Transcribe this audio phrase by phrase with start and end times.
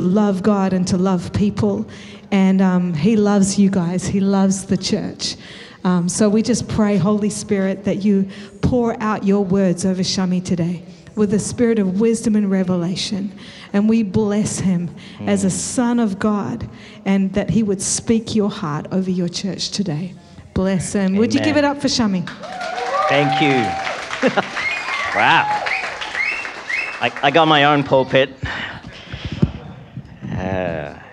[0.00, 1.84] love God and to love people.
[2.30, 5.34] And um, He loves you guys, He loves the church.
[5.82, 8.28] Um, so we just pray, Holy Spirit, that you
[8.62, 10.84] pour out your words over Shami today
[11.16, 13.36] with the spirit of wisdom and revelation.
[13.72, 14.88] And we bless him
[15.20, 16.68] as a son of God
[17.04, 20.14] and that he would speak your heart over your church today.
[20.54, 21.16] Bless him.
[21.16, 22.24] Would you give it up for Shami?
[23.08, 24.28] Thank you.
[25.18, 25.44] wow.
[27.00, 28.30] I, I got my own pulpit.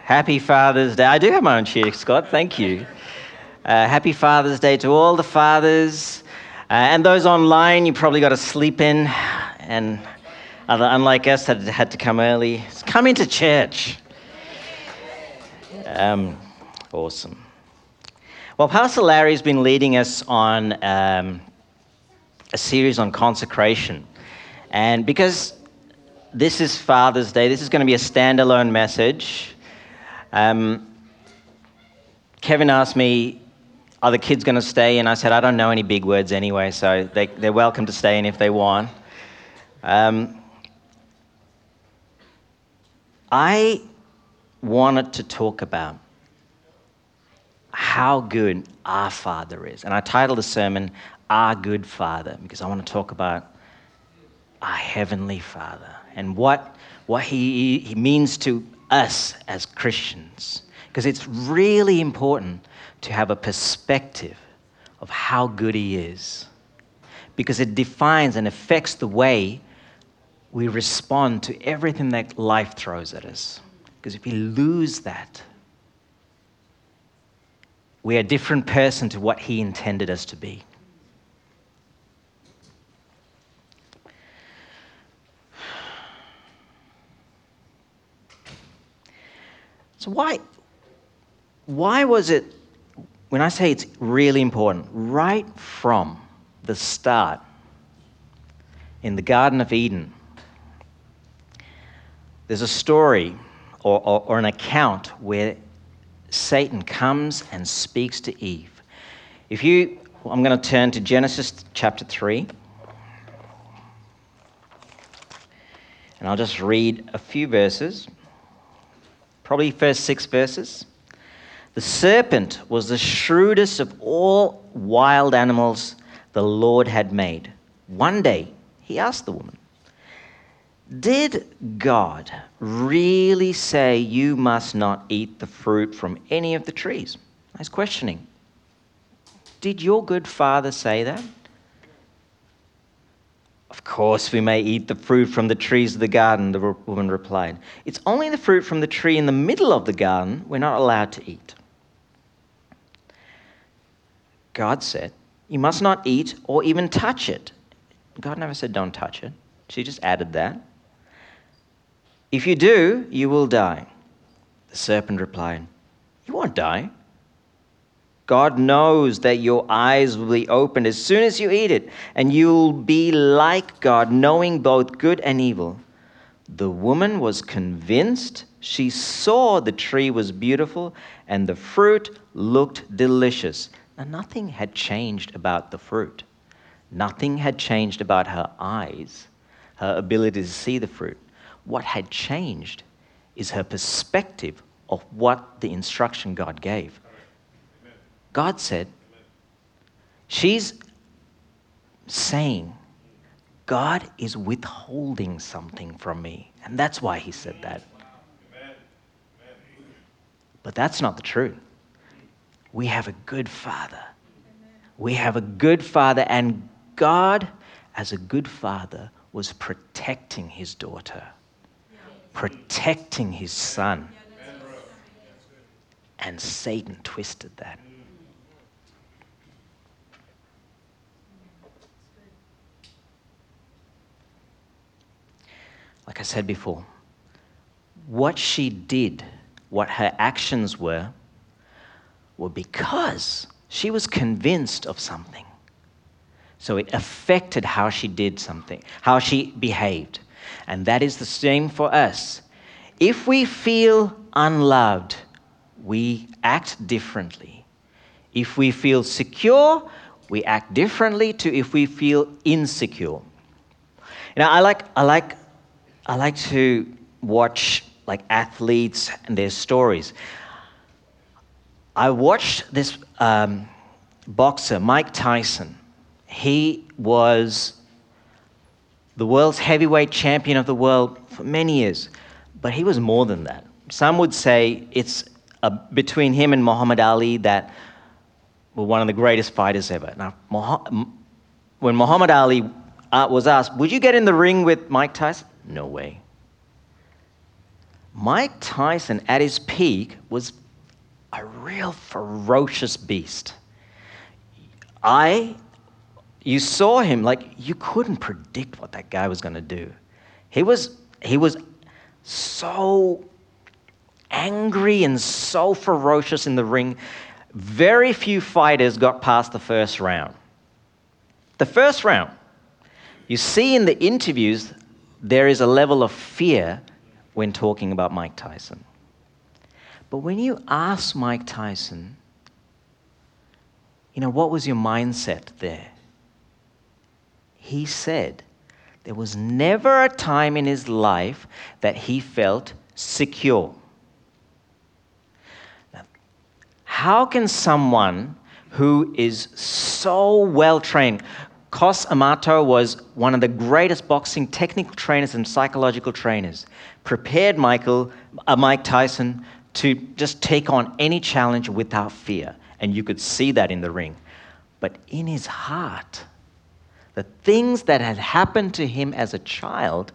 [0.06, 1.04] Happy Father's Day.
[1.04, 2.30] I do have my own chair, Scott.
[2.30, 2.86] Thank you.
[3.66, 6.22] Uh, happy Father's Day to all the fathers.
[6.70, 9.08] Uh, and those online, you probably got to sleep in.
[9.58, 10.00] And
[10.70, 12.64] other, unlike us, that had to come early.
[12.86, 13.98] Come into church.
[15.88, 16.38] Um,
[16.94, 17.44] awesome.
[18.60, 21.42] Well, Pastor Larry's been leading us on um,
[22.54, 24.06] a series on consecration.
[24.70, 25.56] And because
[26.32, 29.55] this is Father's Day, this is going to be a standalone message.
[30.36, 30.94] Um,
[32.42, 33.42] Kevin asked me,
[34.04, 35.00] Are the kids going to stay?
[35.00, 37.94] And I said, I don't know any big words anyway, so they, they're welcome to
[37.94, 38.90] stay in if they want.
[39.82, 40.44] Um,
[43.32, 43.82] I
[44.62, 45.98] wanted to talk about
[47.72, 49.86] how good our Father is.
[49.86, 50.92] And I titled the sermon,
[51.30, 53.56] Our Good Father, because I want to talk about
[54.62, 56.76] our Heavenly Father and what,
[57.06, 60.64] what he, he means to us as Christians.
[60.88, 62.66] Because it's really important
[63.02, 64.38] to have a perspective
[65.02, 66.46] of how good He is,
[67.36, 69.62] because it defines and affects the way
[70.52, 73.60] we respond to everything that life throws at us.
[73.98, 75.44] Because if we lose that,
[78.04, 80.64] we're a different person to what He intended us to be.
[90.06, 90.40] So, why,
[91.66, 92.54] why was it,
[93.30, 96.22] when I say it's really important, right from
[96.62, 97.40] the start
[99.02, 100.14] in the Garden of Eden,
[102.46, 103.36] there's a story
[103.82, 105.58] or, or, or an account where
[106.30, 108.84] Satan comes and speaks to Eve.
[109.50, 112.46] If you, I'm going to turn to Genesis chapter 3.
[116.20, 118.08] And I'll just read a few verses,
[119.46, 120.86] probably first six verses.
[121.76, 125.96] The serpent was the shrewdest of all wild animals
[126.34, 127.52] the Lord had made.
[127.88, 128.50] One day,
[128.82, 129.58] he asked the woman,
[131.00, 131.46] Did
[131.78, 137.18] God really say you must not eat the fruit from any of the trees?
[137.58, 138.26] Nice questioning.
[139.62, 141.24] Did your good father say that?
[143.76, 147.12] Of course, we may eat the fruit from the trees of the garden, the woman
[147.12, 147.60] replied.
[147.84, 150.80] It's only the fruit from the tree in the middle of the garden we're not
[150.80, 151.56] allowed to eat.
[154.54, 155.12] God said,
[155.50, 157.52] You must not eat or even touch it.
[158.22, 159.34] God never said, Don't touch it.
[159.68, 160.58] She just added that.
[162.32, 163.88] If you do, you will die.
[164.70, 165.68] The serpent replied,
[166.26, 166.92] You won't die.
[168.28, 172.34] God knows that your eyes will be opened as soon as you eat it, and
[172.34, 175.80] you'll be like God, knowing both good and evil.
[176.50, 178.46] The woman was convinced.
[178.60, 180.96] She saw the tree was beautiful
[181.28, 183.70] and the fruit looked delicious.
[183.98, 186.24] Now, nothing had changed about the fruit,
[186.92, 189.28] nothing had changed about her eyes,
[189.76, 191.18] her ability to see the fruit.
[191.64, 192.84] What had changed
[193.36, 197.00] is her perspective of what the instruction God gave.
[198.36, 198.90] God said,
[200.28, 200.74] She's
[202.08, 202.76] saying,
[203.66, 206.52] God is withholding something from me.
[206.66, 207.84] And that's why he said that.
[210.64, 211.56] But that's not the truth.
[212.74, 214.04] We have a good father.
[214.98, 216.68] We have a good father, and
[216.98, 217.48] God,
[217.96, 221.24] as a good father, was protecting his daughter,
[222.34, 224.10] protecting his son.
[226.20, 227.80] And Satan twisted that.
[236.08, 236.86] Like I said before,
[238.08, 239.24] what she did,
[239.70, 241.10] what her actions were,
[242.38, 245.46] were because she was convinced of something.
[246.60, 250.20] So it affected how she did something, how she behaved.
[250.68, 252.42] And that is the same for us.
[253.00, 255.16] If we feel unloved,
[255.84, 257.66] we act differently.
[258.34, 259.90] If we feel secure,
[260.30, 263.20] we act differently to if we feel insecure.
[264.36, 265.36] You know, I like, I like
[266.06, 266.92] I like to
[267.22, 270.14] watch like athletes and their stories.
[271.96, 273.68] I watched this um,
[274.28, 275.78] boxer, Mike Tyson.
[276.28, 277.74] He was
[279.18, 282.10] the world's heavyweight champion of the world for many years,
[282.62, 283.66] but he was more than that.
[283.90, 285.24] Some would say it's
[285.64, 287.74] a, between him and Muhammad Ali that
[288.76, 290.14] were one of the greatest fighters ever.
[290.18, 290.36] Now,
[291.80, 292.70] when Muhammad Ali
[293.12, 295.48] uh, was asked, Would you get in the ring with Mike Tyson?
[295.68, 296.22] No way.
[298.14, 300.54] Mike Tyson, at his peak, was
[301.34, 303.54] a real ferocious beast.
[305.04, 305.56] I,
[306.44, 309.92] you saw him like you couldn't predict what that guy was going to do.
[310.50, 311.58] He was, he was
[312.24, 313.26] so
[314.32, 316.96] angry and so ferocious in the ring.
[317.54, 320.34] Very few fighters got past the first round.
[321.58, 322.32] The first round,
[323.28, 324.74] you see in the interviews,
[325.26, 326.80] there is a level of fear
[327.34, 328.84] when talking about Mike Tyson.
[330.12, 332.16] But when you ask Mike Tyson,
[334.14, 335.88] you know, what was your mindset there?
[337.58, 338.44] He said
[339.04, 341.48] there was never a time in his life
[341.82, 343.74] that he felt secure.
[345.92, 346.04] Now,
[346.84, 348.36] how can someone
[348.70, 351.24] who is so well trained,
[351.76, 356.66] Cus Amato was one of the greatest boxing technical trainers and psychological trainers.
[357.04, 358.14] Prepared Michael,
[358.48, 362.56] uh, Mike Tyson to just take on any challenge without fear.
[362.80, 364.16] And you could see that in the ring.
[364.80, 366.24] But in his heart,
[367.14, 370.14] the things that had happened to him as a child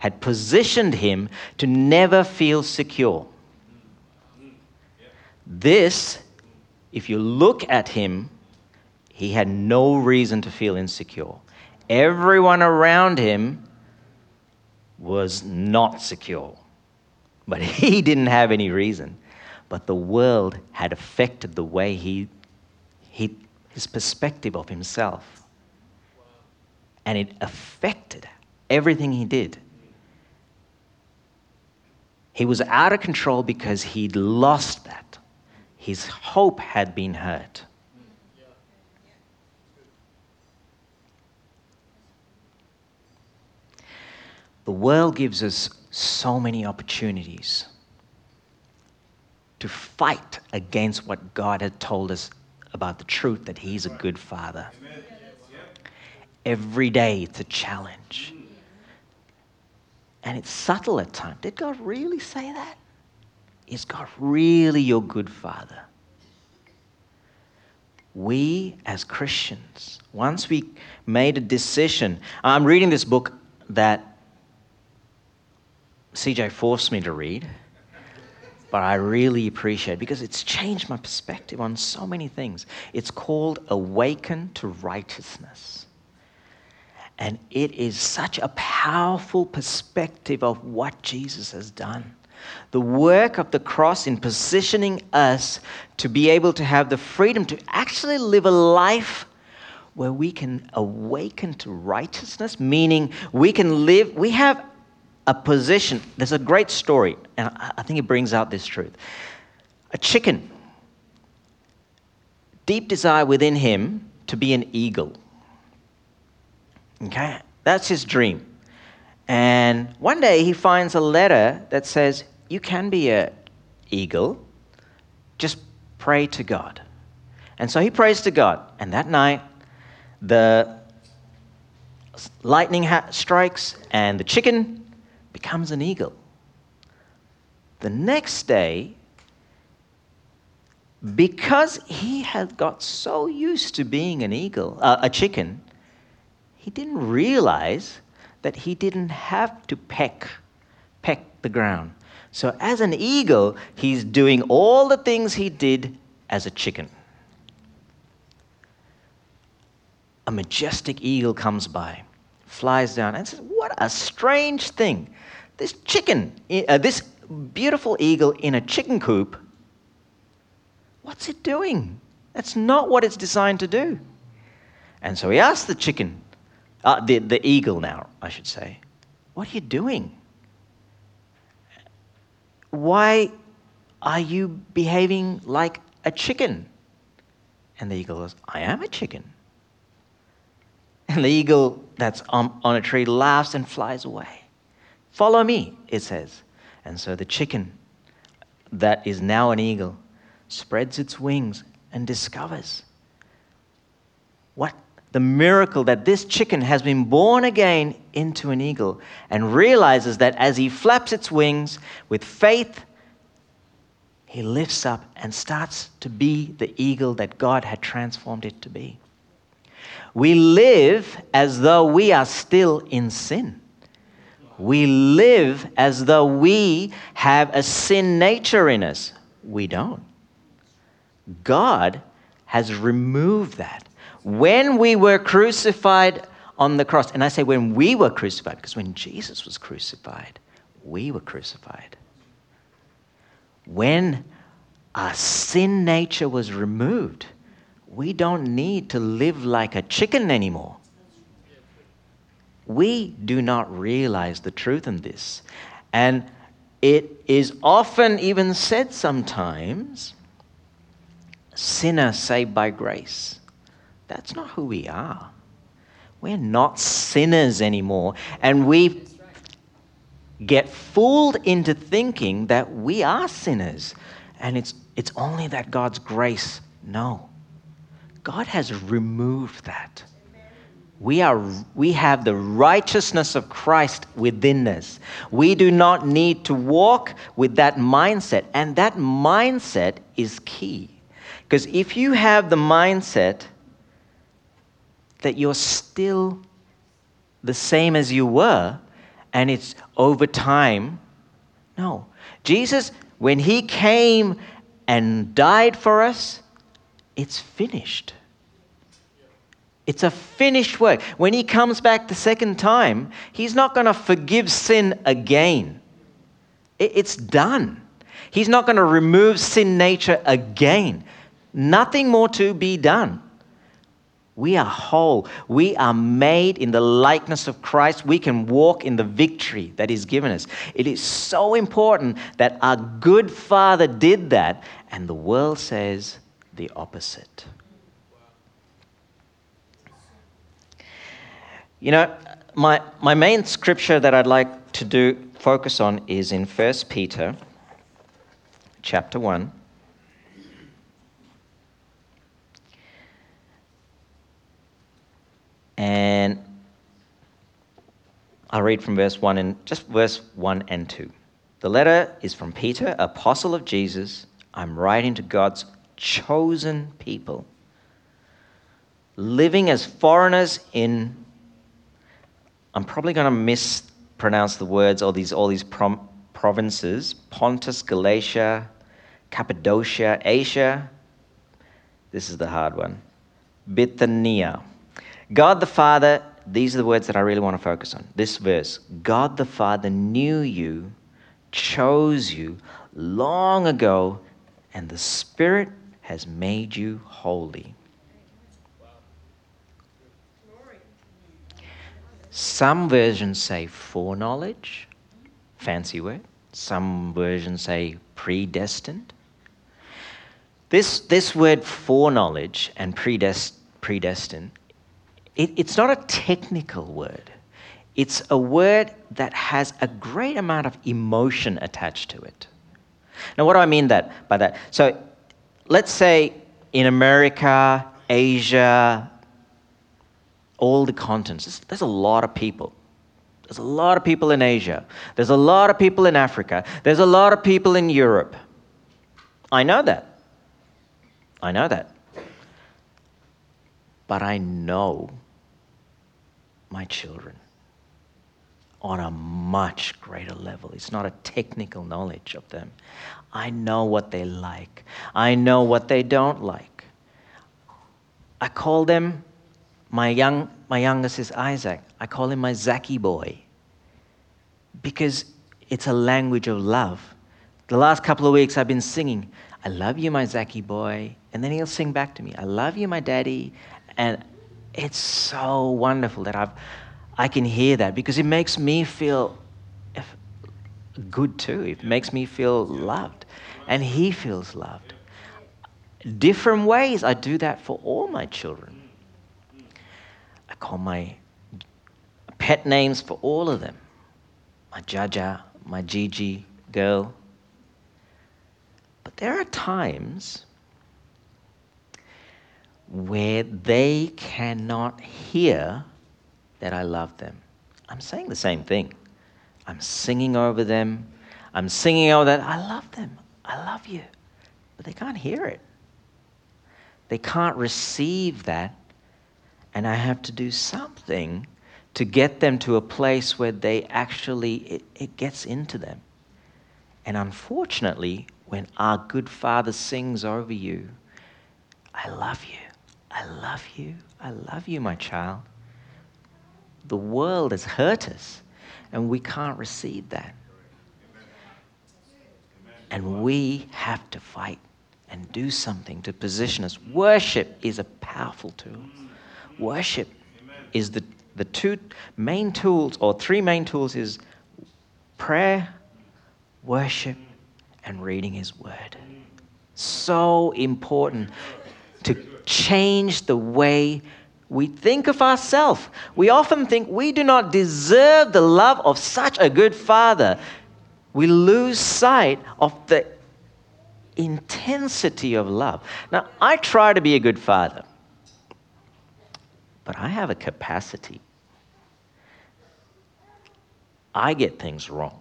[0.00, 3.26] had positioned him to never feel secure.
[5.46, 6.18] This,
[6.92, 8.28] if you look at him,
[9.14, 11.36] he had no reason to feel insecure.
[11.88, 13.62] Everyone around him
[14.98, 16.58] was not secure,
[17.46, 19.16] but he didn't have any reason.
[19.68, 22.28] But the world had affected the way he,
[23.08, 23.36] he
[23.68, 25.44] his perspective of himself.
[27.06, 28.28] And it affected
[28.68, 29.58] everything he did.
[32.32, 35.18] He was out of control because he'd lost that.
[35.76, 37.64] His hope had been hurt.
[44.64, 47.66] The world gives us so many opportunities
[49.58, 52.30] to fight against what God had told us
[52.72, 54.68] about the truth that He's a good Father.
[56.44, 58.34] Every day it's a challenge.
[60.22, 61.38] And it's subtle at times.
[61.40, 62.76] Did God really say that?
[63.66, 65.80] Is God really your good Father?
[68.14, 70.64] We as Christians, once we
[71.06, 73.32] made a decision, I'm reading this book
[73.70, 74.13] that
[76.14, 77.46] CJ forced me to read,
[78.70, 82.66] but I really appreciate it because it's changed my perspective on so many things.
[82.92, 85.86] It's called Awaken to Righteousness.
[87.18, 92.14] And it is such a powerful perspective of what Jesus has done.
[92.72, 95.60] The work of the cross in positioning us
[95.98, 99.26] to be able to have the freedom to actually live a life
[99.94, 104.64] where we can awaken to righteousness, meaning we can live, we have
[105.26, 106.00] a position.
[106.16, 108.96] There's a great story, and I think it brings out this truth.
[109.92, 110.50] A chicken,
[112.66, 115.12] deep desire within him to be an eagle.
[117.02, 117.38] Okay?
[117.62, 118.44] That's his dream.
[119.28, 123.32] And one day he finds a letter that says, You can be an
[123.90, 124.44] eagle,
[125.38, 125.58] just
[125.98, 126.82] pray to God.
[127.58, 128.60] And so he prays to God.
[128.78, 129.40] And that night,
[130.20, 130.78] the
[132.42, 134.83] lightning strikes, and the chicken
[135.34, 136.14] becomes an eagle.
[137.80, 138.94] The next day,
[141.14, 145.60] because he had got so used to being an eagle, uh, a chicken,
[146.56, 148.00] he didn't realize
[148.40, 150.28] that he didn't have to peck,
[151.02, 151.94] peck the ground.
[152.32, 155.96] So as an eagle, he's doing all the things he did
[156.30, 156.88] as a chicken.
[160.26, 162.02] A majestic eagle comes by,
[162.54, 165.12] flies down, and says, What a strange thing.
[165.56, 166.32] This chicken,
[166.68, 167.02] uh, this
[167.52, 169.36] beautiful eagle in a chicken coop,
[171.02, 172.00] what's it doing?
[172.32, 173.98] That's not what it's designed to do.
[175.02, 176.20] And so he asks the chicken,
[176.82, 178.78] uh, the, the eagle now, I should say,
[179.34, 180.16] what are you doing?
[182.70, 183.30] Why
[184.02, 186.68] are you behaving like a chicken?
[187.78, 189.33] And the eagle goes, I am a chicken.
[191.08, 194.44] And the eagle that's on, on a tree laughs and flies away.
[195.12, 196.42] Follow me, it says.
[196.84, 197.72] And so the chicken
[198.72, 199.96] that is now an eagle
[200.48, 202.82] spreads its wings and discovers
[204.54, 204.74] what
[205.12, 210.34] the miracle that this chicken has been born again into an eagle and realizes that
[210.36, 212.84] as he flaps its wings with faith,
[214.26, 218.68] he lifts up and starts to be the eagle that God had transformed it to
[218.68, 218.98] be.
[220.14, 223.60] We live as though we are still in sin.
[224.58, 229.12] We live as though we have a sin nature in us.
[229.42, 230.02] We don't.
[231.42, 232.00] God
[232.46, 233.88] has removed that.
[234.22, 238.76] When we were crucified on the cross, and I say when we were crucified, because
[238.76, 240.38] when Jesus was crucified,
[240.84, 241.96] we were crucified.
[243.66, 244.24] When
[244.94, 247.26] our sin nature was removed,
[247.94, 250.76] we don't need to live like a chicken anymore.
[252.66, 255.42] We do not realize the truth in this.
[255.92, 256.24] And
[256.82, 260.14] it is often even said sometimes
[261.54, 263.38] sinner saved by grace.
[264.08, 265.30] That's not who we are.
[266.20, 268.14] We're not sinners anymore.
[268.40, 269.04] And we
[270.44, 273.94] get fooled into thinking that we are sinners.
[274.40, 276.60] And it's, it's only that God's grace.
[276.82, 277.28] No.
[278.24, 280.02] God has removed that.
[280.98, 281.38] We, are,
[281.74, 284.98] we have the righteousness of Christ within us.
[285.30, 288.46] We do not need to walk with that mindset.
[288.54, 290.88] And that mindset is key.
[291.42, 293.42] Because if you have the mindset
[295.18, 296.40] that you're still
[297.42, 298.78] the same as you were,
[299.34, 300.98] and it's over time.
[301.76, 302.06] No.
[302.44, 304.38] Jesus, when he came
[304.86, 306.40] and died for us,
[307.16, 308.14] it's finished.
[309.86, 311.02] It's a finished work.
[311.18, 315.80] When he comes back the second time, he's not going to forgive sin again.
[316.78, 317.80] It's done.
[318.30, 321.04] He's not going to remove sin nature again.
[321.52, 323.22] Nothing more to be done.
[324.36, 325.28] We are whole.
[325.46, 328.04] We are made in the likeness of Christ.
[328.04, 330.48] We can walk in the victory that He's given us.
[330.74, 336.18] It is so important that our good Father did that, and the world says
[336.56, 337.44] the opposite.
[341.80, 342.16] You know,
[342.54, 347.36] my, my main scripture that I'd like to do focus on is in 1 Peter
[348.82, 349.52] chapter 1.
[355.76, 356.42] And
[358.50, 361.10] I'll read from verse 1 and just verse 1 and 2.
[361.60, 364.26] The letter is from Peter, apostle of Jesus.
[364.52, 365.64] I'm writing to God's
[365.96, 367.46] chosen people,
[369.16, 371.16] living as foreigners in.
[372.74, 378.68] I'm probably going to mispronounce the words, all these, all these prom, provinces Pontus, Galatia,
[379.30, 380.90] Cappadocia, Asia.
[382.10, 383.00] This is the hard one.
[383.72, 384.60] Bithynia
[385.32, 388.06] God the Father, these are the words that I really want to focus on.
[388.14, 390.92] This verse God the Father knew you,
[391.50, 392.58] chose you
[392.94, 394.20] long ago,
[394.74, 395.68] and the Spirit
[396.04, 397.74] has made you holy.
[402.30, 404.88] Some versions say foreknowledge,
[405.58, 406.20] fancy word.
[406.52, 409.12] Some versions say predestined.
[410.70, 414.50] This, this word foreknowledge and predest, predestined
[415.36, 417.30] it, it's not a technical word,
[417.96, 422.46] it's a word that has a great amount of emotion attached to it.
[423.38, 424.56] Now, what do I mean that, by that?
[424.70, 425.00] So,
[425.68, 426.34] let's say
[426.72, 429.10] in America, Asia,
[430.58, 432.72] all the continents, there's, there's a lot of people.
[433.44, 434.86] There's a lot of people in Asia.
[435.16, 436.64] There's a lot of people in Africa.
[436.82, 438.34] There's a lot of people in Europe.
[439.52, 440.18] I know that.
[441.42, 441.94] I know that.
[444.06, 445.10] But I know
[446.70, 447.36] my children
[448.80, 450.70] on a much greater level.
[450.72, 452.70] It's not a technical knowledge of them.
[453.34, 456.84] I know what they like, I know what they don't like.
[458.40, 459.24] I call them,
[459.90, 461.80] my, young, my youngest is Isaac.
[462.00, 463.38] I call him my Zachy boy
[464.82, 465.24] because
[465.70, 467.14] it's a language of love.
[467.68, 469.30] The last couple of weeks I've been singing,
[469.64, 471.16] I love you, my Zachy boy.
[471.32, 473.52] And then he'll sing back to me, I love you, my daddy.
[473.96, 474.22] And
[474.74, 476.50] it's so wonderful that I've,
[477.16, 479.38] I can hear that because it makes me feel
[481.10, 481.62] good too.
[481.62, 483.24] It makes me feel loved.
[483.66, 484.94] And he feels loved.
[486.18, 488.88] Different ways I do that for all my children.
[490.48, 491.16] I call my
[492.38, 493.76] pet names for all of them
[494.74, 497.14] my Jaja, my Gigi, girl.
[499.04, 500.44] But there are times
[502.88, 505.84] where they cannot hear
[506.58, 507.40] that I love them.
[507.88, 508.92] I'm saying the same thing.
[509.66, 511.06] I'm singing over them.
[511.52, 512.40] I'm singing over that.
[512.40, 513.18] I love them.
[513.44, 514.02] I love you.
[514.76, 515.60] But they can't hear it.
[517.08, 518.74] They can't receive that.
[519.72, 521.46] And I have to do something
[521.94, 526.00] to get them to a place where they actually, it, it gets into them.
[527.06, 530.88] And unfortunately, when our good Father sings over you,
[531.94, 532.58] I love you,
[533.10, 535.42] I love you, I love you, my child.
[536.86, 538.42] The world has hurt us,
[538.94, 540.34] and we can't receive that.
[542.90, 544.60] And we have to fight
[545.10, 546.80] and do something to position us.
[546.80, 548.80] Worship is a powerful tool.
[549.58, 550.08] Worship
[550.72, 551.02] is the,
[551.34, 551.76] the two
[552.16, 554.20] main tools, or three main tools, is
[555.18, 555.74] prayer,
[556.62, 557.16] worship,
[557.84, 558.96] and reading His Word.
[559.74, 561.30] So important
[562.04, 562.14] to
[562.46, 564.02] change the way
[564.54, 565.88] we think of ourselves.
[566.14, 570.38] We often think we do not deserve the love of such a good Father.
[571.12, 573.04] We lose sight of the
[574.16, 575.82] intensity of love.
[576.12, 577.82] Now, I try to be a good father,
[579.82, 581.20] but I have a capacity.
[584.14, 585.20] I get things wrong.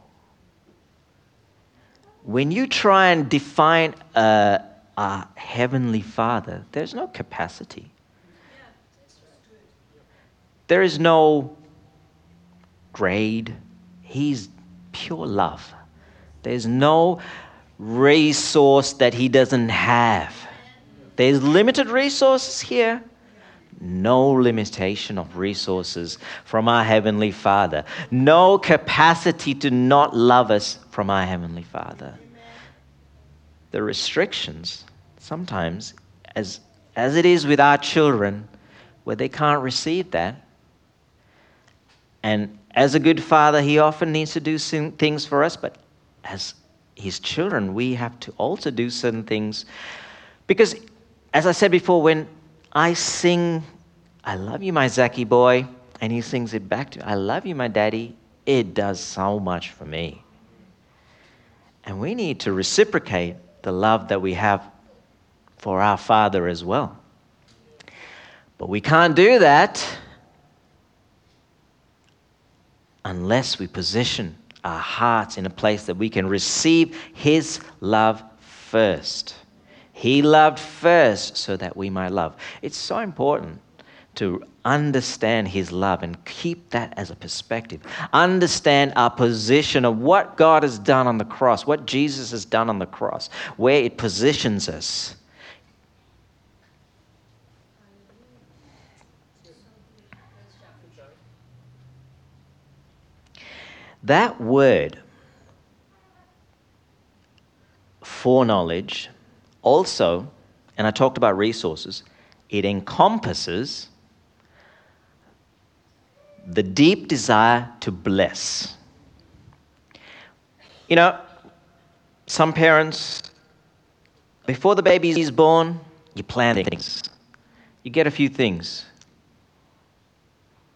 [2.21, 4.61] When you try and define a,
[4.95, 7.89] a heavenly father, there's no capacity.
[10.73, 11.55] There is no
[12.93, 13.55] grade.
[14.01, 14.49] He's
[14.91, 15.71] pure love.
[16.41, 17.19] There's no
[17.77, 20.35] resource that he doesn't have.
[21.15, 23.03] There's limited resources here.
[23.81, 27.85] No limitation of resources from our Heavenly Father.
[28.09, 32.17] No capacity to not love us from our Heavenly Father.
[33.69, 34.85] The restrictions,
[35.19, 35.93] sometimes,
[36.35, 36.61] as,
[36.95, 38.47] as it is with our children,
[39.03, 40.42] where they can't receive that.
[42.23, 45.75] And as a good father, he often needs to do things for us, but
[46.23, 46.55] as
[46.95, 49.65] his children, we have to also do certain things.
[50.47, 50.75] Because,
[51.33, 52.27] as I said before, when
[52.71, 53.61] I sing,
[54.23, 55.67] I love you, my Zaki boy,
[56.01, 59.39] and he sings it back to me, I love you, my daddy, it does so
[59.39, 60.23] much for me.
[61.85, 64.63] And we need to reciprocate the love that we have
[65.57, 66.97] for our Father as well.
[68.57, 69.85] But we can't do that
[73.05, 79.35] unless we position our hearts in a place that we can receive His love first.
[79.91, 82.35] He loved first so that we might love.
[82.61, 83.59] It's so important
[84.15, 87.81] to understand His love and keep that as a perspective.
[88.13, 92.69] Understand our position of what God has done on the cross, what Jesus has done
[92.69, 95.15] on the cross, where it positions us.
[104.03, 104.99] That word,
[108.03, 109.09] foreknowledge,
[109.61, 110.29] also,
[110.77, 112.03] and I talked about resources,
[112.49, 113.87] it encompasses
[116.45, 118.75] the deep desire to bless.
[120.89, 121.19] You know,
[122.27, 123.23] some parents,
[124.45, 125.79] before the baby is born,
[126.13, 127.03] you plan things.
[127.83, 128.85] You get a few things.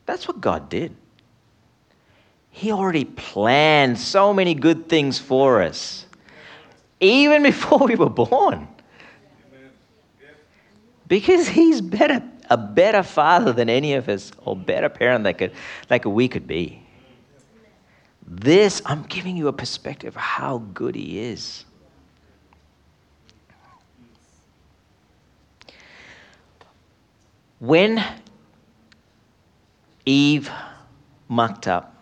[0.06, 0.96] That's what God did.
[2.58, 6.08] He already planned so many good things for us,
[7.00, 8.68] even before we were born.
[11.08, 15.52] Because He's better, a better father than any of us, or better parent that could,
[15.92, 16.82] like we could be.
[18.26, 21.64] This, I'm giving you a perspective of how good He is.
[27.60, 28.04] When
[30.08, 30.50] Eve
[31.28, 31.94] mucked up,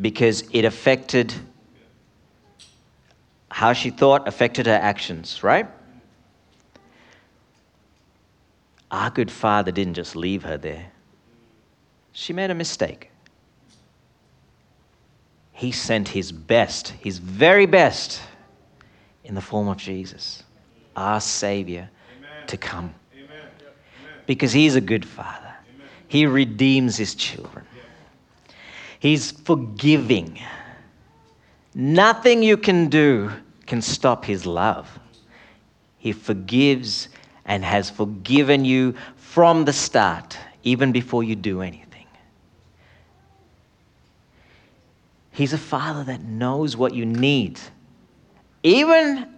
[0.00, 1.32] because it affected
[3.50, 5.68] how she thought, affected her actions, right?
[8.90, 10.90] Our good Father didn't just leave her there,
[12.12, 13.10] she made a mistake.
[15.52, 18.20] He sent His best, His very best,
[19.22, 20.42] in the form of Jesus,
[20.96, 22.46] our Savior, Amen.
[22.48, 22.94] to come.
[23.14, 23.46] Amen.
[24.26, 25.86] Because He's a good Father, Amen.
[26.08, 27.64] He redeems His children.
[29.04, 30.38] He's forgiving.
[31.74, 33.30] Nothing you can do
[33.66, 34.98] can stop His love.
[35.98, 37.10] He forgives
[37.44, 42.06] and has forgiven you from the start, even before you do anything.
[45.32, 47.60] He's a father that knows what you need.
[48.62, 49.28] Even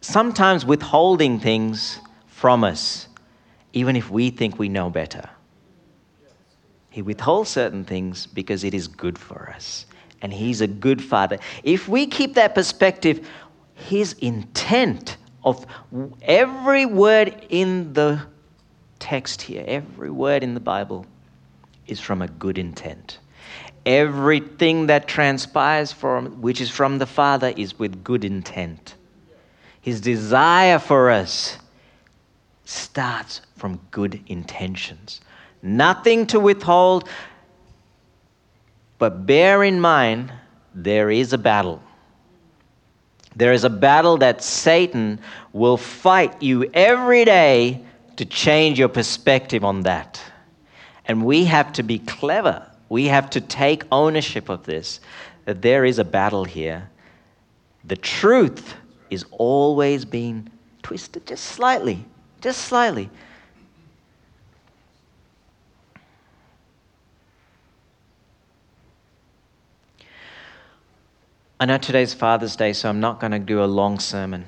[0.00, 3.06] sometimes withholding things from us,
[3.72, 5.30] even if we think we know better.
[6.96, 9.84] He withholds certain things because it is good for us.
[10.22, 11.38] And He's a good Father.
[11.62, 13.28] If we keep that perspective,
[13.74, 15.66] His intent of
[16.22, 18.22] every word in the
[18.98, 21.04] text here, every word in the Bible,
[21.86, 23.18] is from a good intent.
[23.84, 28.94] Everything that transpires from which is from the Father is with good intent.
[29.82, 31.58] His desire for us
[32.64, 35.20] starts from good intentions.
[35.66, 37.08] Nothing to withhold,
[38.98, 40.32] but bear in mind
[40.72, 41.82] there is a battle.
[43.34, 45.18] There is a battle that Satan
[45.52, 50.22] will fight you every day to change your perspective on that.
[51.04, 52.64] And we have to be clever.
[52.88, 55.00] We have to take ownership of this,
[55.46, 56.88] that there is a battle here.
[57.84, 58.74] The truth
[59.10, 60.48] is always being
[60.84, 62.04] twisted just slightly,
[62.40, 63.10] just slightly.
[71.58, 74.44] I know today's Father's Day, so I'm not going to do a long sermon.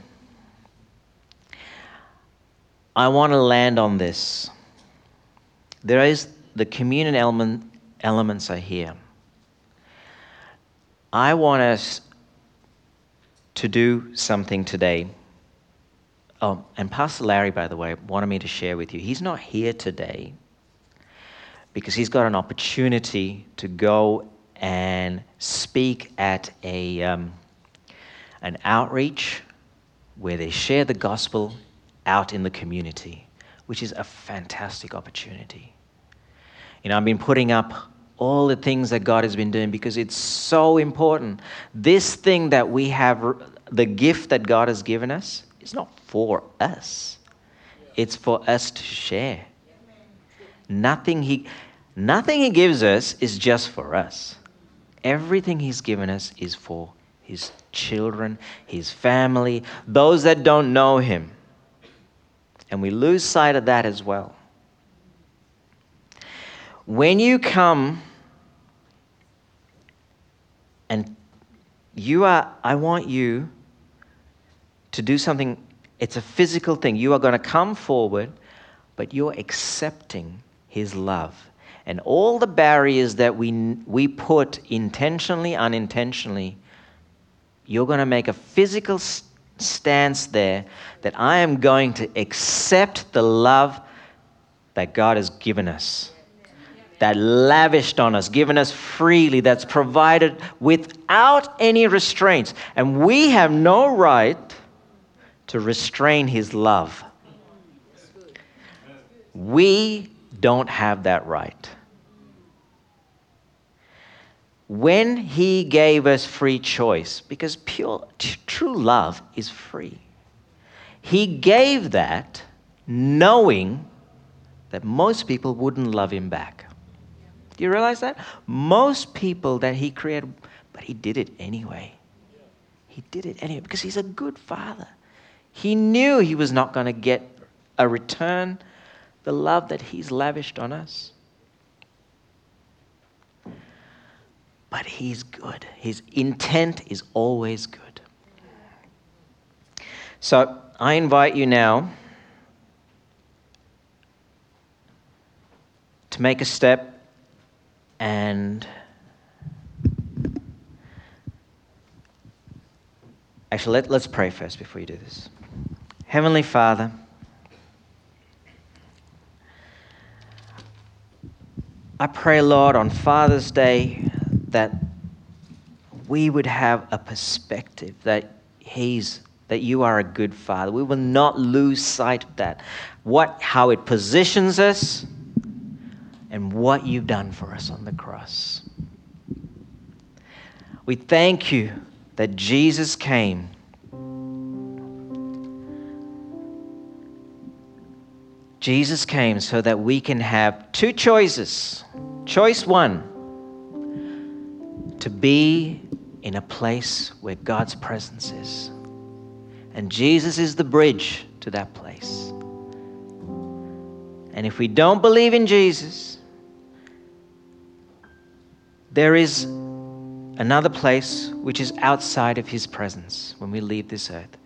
[2.94, 4.50] I want to land on this.
[5.82, 7.64] There is the communion element,
[8.02, 8.94] elements are here.
[11.10, 12.02] I want us
[13.54, 15.08] to do something today.
[16.42, 19.00] Oh, and Pastor Larry, by the way, wanted me to share with you.
[19.00, 20.34] He's not here today
[21.72, 24.28] because he's got an opportunity to go
[24.60, 27.32] and speak at a, um,
[28.42, 29.42] an outreach
[30.16, 31.54] where they share the gospel
[32.06, 33.28] out in the community,
[33.66, 35.74] which is a fantastic opportunity.
[36.82, 37.72] You know, I've been putting up
[38.16, 41.40] all the things that God has been doing because it's so important.
[41.74, 46.42] This thing that we have, the gift that God has given us, is not for
[46.60, 47.18] us,
[47.96, 49.44] it's for us to share.
[50.68, 51.46] Nothing he,
[51.96, 54.36] nothing he gives us is just for us.
[55.04, 61.32] Everything He's given us is for His children, His family, those that don't know Him.
[62.70, 64.34] And we lose sight of that as well.
[66.86, 68.02] When you come
[70.88, 71.16] and
[71.94, 73.50] you are, I want you
[74.92, 75.62] to do something,
[75.98, 76.96] it's a physical thing.
[76.96, 78.32] You are going to come forward,
[78.96, 81.47] but you're accepting His love
[81.88, 83.50] and all the barriers that we,
[83.86, 86.54] we put intentionally, unintentionally,
[87.64, 88.98] you're going to make a physical
[89.56, 90.66] stance there
[91.00, 93.80] that I am going to accept the love
[94.74, 96.12] that God has given us,
[96.98, 102.52] that lavished on us, given us freely, that's provided without any restraints.
[102.76, 104.36] And we have no right
[105.46, 107.02] to restrain His love.
[109.32, 111.70] We don't have that right
[114.68, 119.98] when he gave us free choice, because pure, t- true love is free,
[121.00, 122.42] he gave that
[122.86, 123.84] knowing
[124.70, 126.66] that most people wouldn't love him back.
[127.56, 128.18] Do you realize that?
[128.46, 130.32] Most people that he created,
[130.72, 131.92] but he did it anyway.
[132.86, 134.86] He did it anyway because he's a good father.
[135.52, 137.22] He knew he was not going to get
[137.78, 138.58] a return,
[139.24, 141.12] the love that he's lavished on us.
[144.70, 145.66] But He's good.
[145.76, 148.00] His intent is always good.
[150.20, 151.90] So I invite you now
[156.10, 157.00] to make a step
[158.00, 158.66] and
[163.52, 165.28] actually let, let's pray first before you do this.
[166.06, 166.90] Heavenly Father,
[172.00, 174.07] I pray, Lord, on Father's Day
[174.48, 174.72] that
[176.08, 180.70] we would have a perspective that He's that you are a good father.
[180.70, 182.60] We will not lose sight of that.
[183.04, 185.06] What how it positions us
[186.30, 188.62] and what you've done for us on the cross.
[190.84, 191.72] We thank you
[192.16, 193.48] that Jesus came
[198.60, 201.84] Jesus came so that we can have two choices.
[202.26, 203.17] Choice one
[205.08, 205.80] to be
[206.20, 208.68] in a place where God's presence is.
[209.72, 212.30] And Jesus is the bridge to that place.
[214.34, 216.18] And if we don't believe in Jesus,
[218.92, 224.36] there is another place which is outside of his presence when we leave this earth.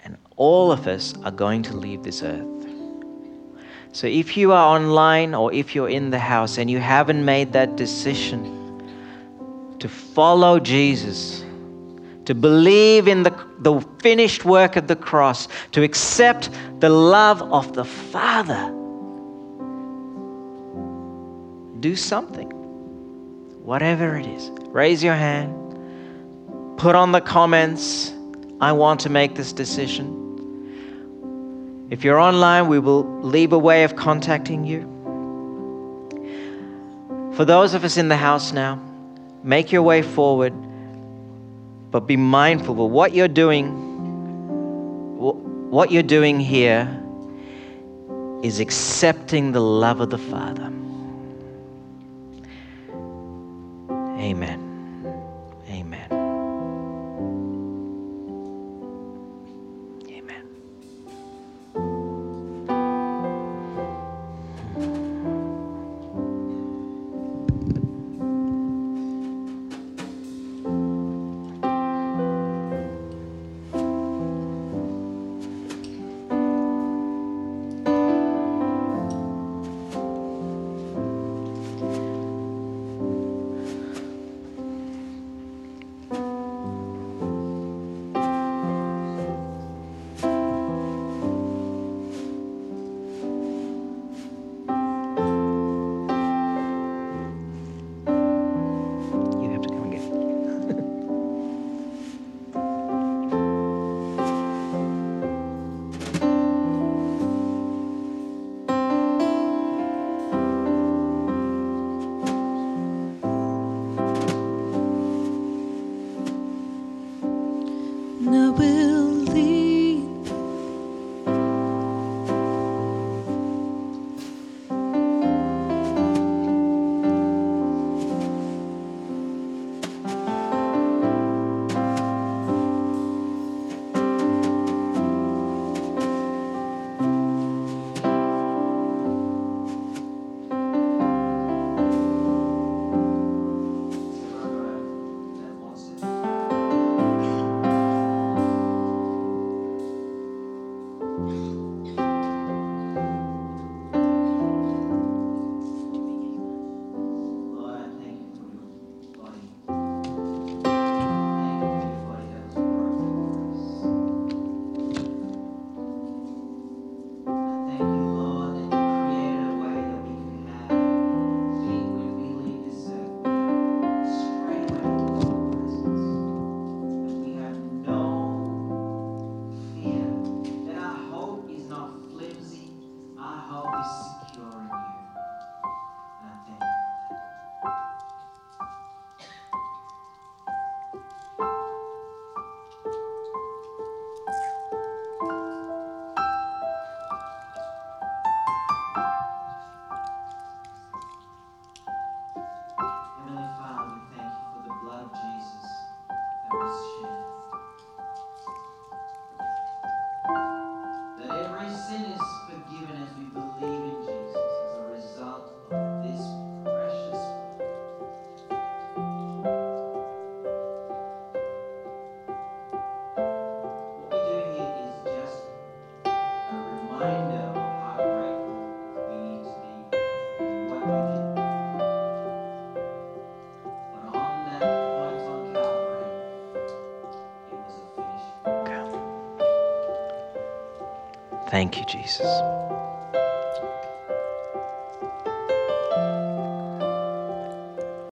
[0.00, 2.66] And all of us are going to leave this earth.
[3.92, 7.52] So if you are online or if you're in the house and you haven't made
[7.52, 8.65] that decision,
[9.80, 11.44] to follow Jesus,
[12.24, 17.74] to believe in the, the finished work of the cross, to accept the love of
[17.74, 18.72] the Father.
[21.80, 22.50] Do something,
[23.64, 24.50] whatever it is.
[24.68, 28.12] Raise your hand, put on the comments.
[28.60, 30.24] I want to make this decision.
[31.90, 34.92] If you're online, we will leave a way of contacting you.
[37.36, 38.80] For those of us in the house now,
[39.46, 40.52] Make your way forward,
[41.92, 43.70] but be mindful of what you're doing.
[45.70, 47.00] What you're doing here
[48.42, 50.64] is accepting the love of the Father.
[54.18, 54.65] Amen.
[241.46, 242.26] Thank you, Jesus.